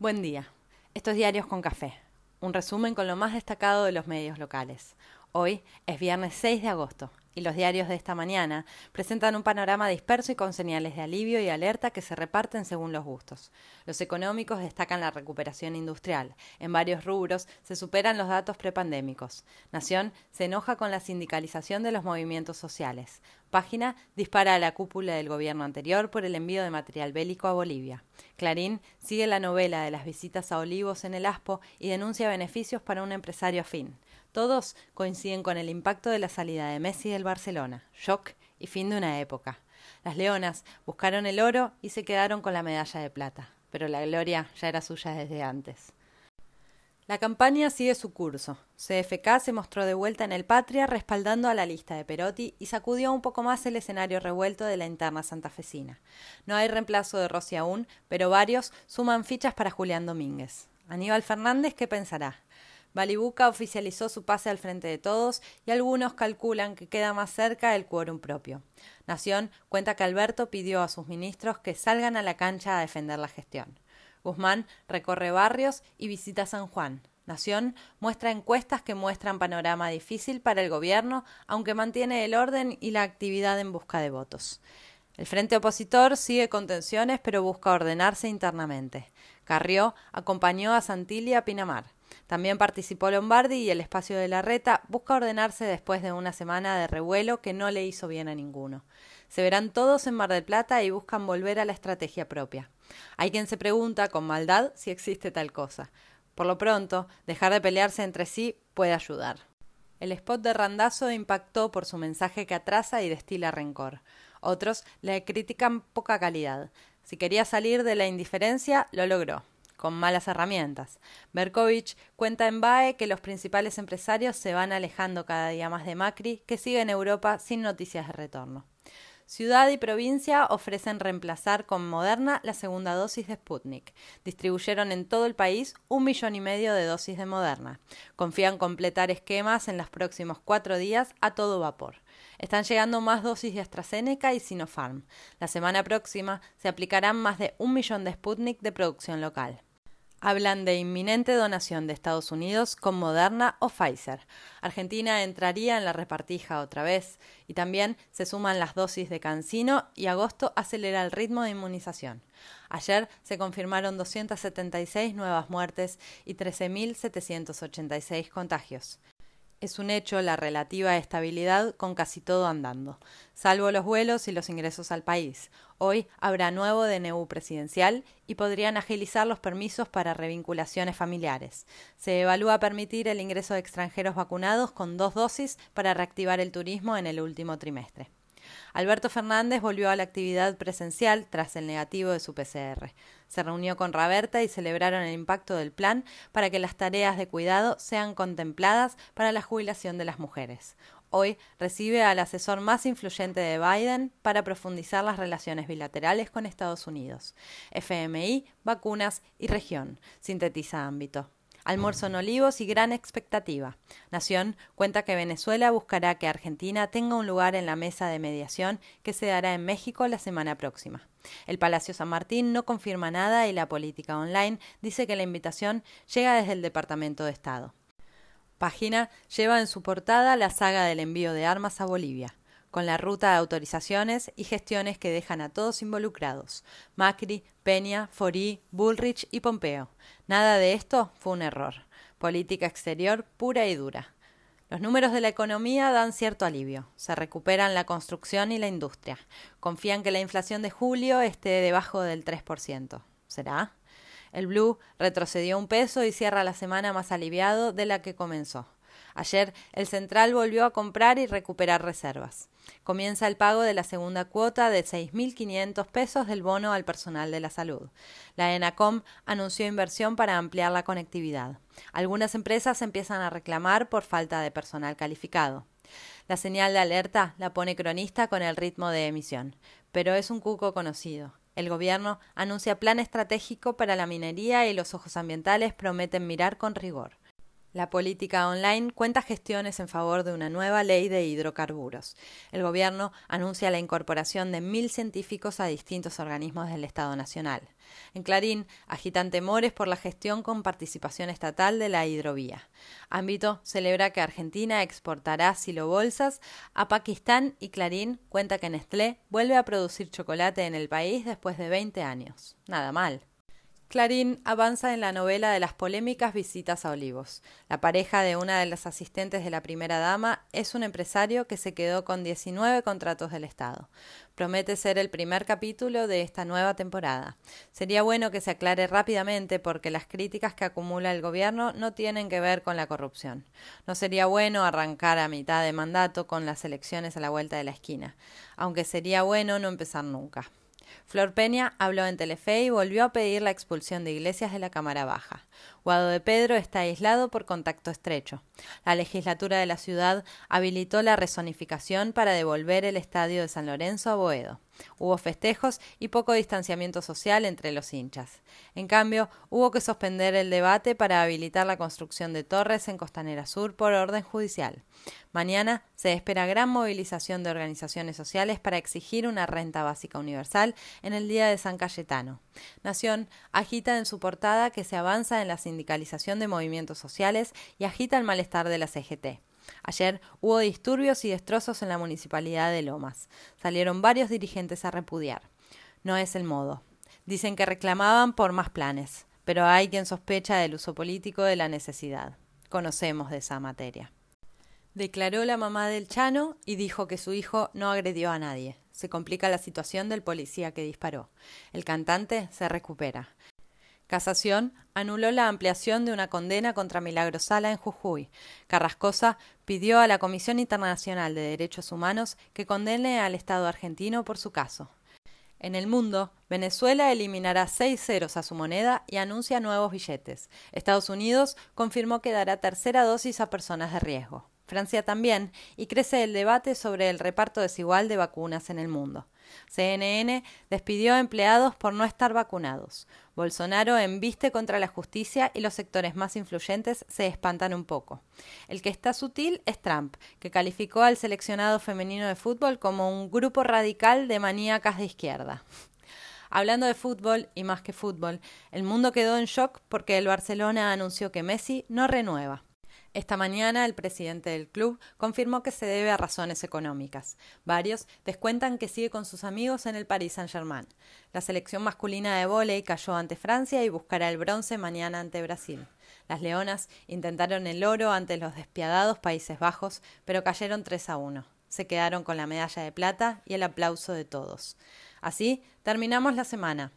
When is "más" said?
3.16-3.32, 53.42-53.66, 67.12-67.30, 125.70-125.86, 143.02-143.22, 147.16-147.36, 202.60-202.84, 256.92-257.12, 388.52-388.70, 436.16-436.34, 447.64-447.82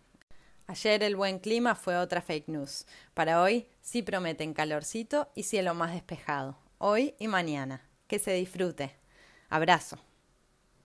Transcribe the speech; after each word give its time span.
Ayer 0.72 1.04
el 1.04 1.18
buen 1.18 1.40
clima 1.40 1.76
fue 1.76 1.98
otra 1.98 2.22
fake 2.22 2.48
news. 2.48 2.86
Para 3.14 3.42
hoy 3.42 3.68
sí 3.82 4.04
prometen 4.04 4.54
calorcito 4.54 5.28
y 5.36 5.44
cielo 5.44 5.74
más 5.74 5.92
despejado. 5.92 6.58
Hoy 6.78 7.14
y 7.20 7.28
mañana. 7.28 7.82
Que 8.08 8.20
se 8.20 8.32
disfrute. 8.32 8.96
Abrazo. 9.50 10.00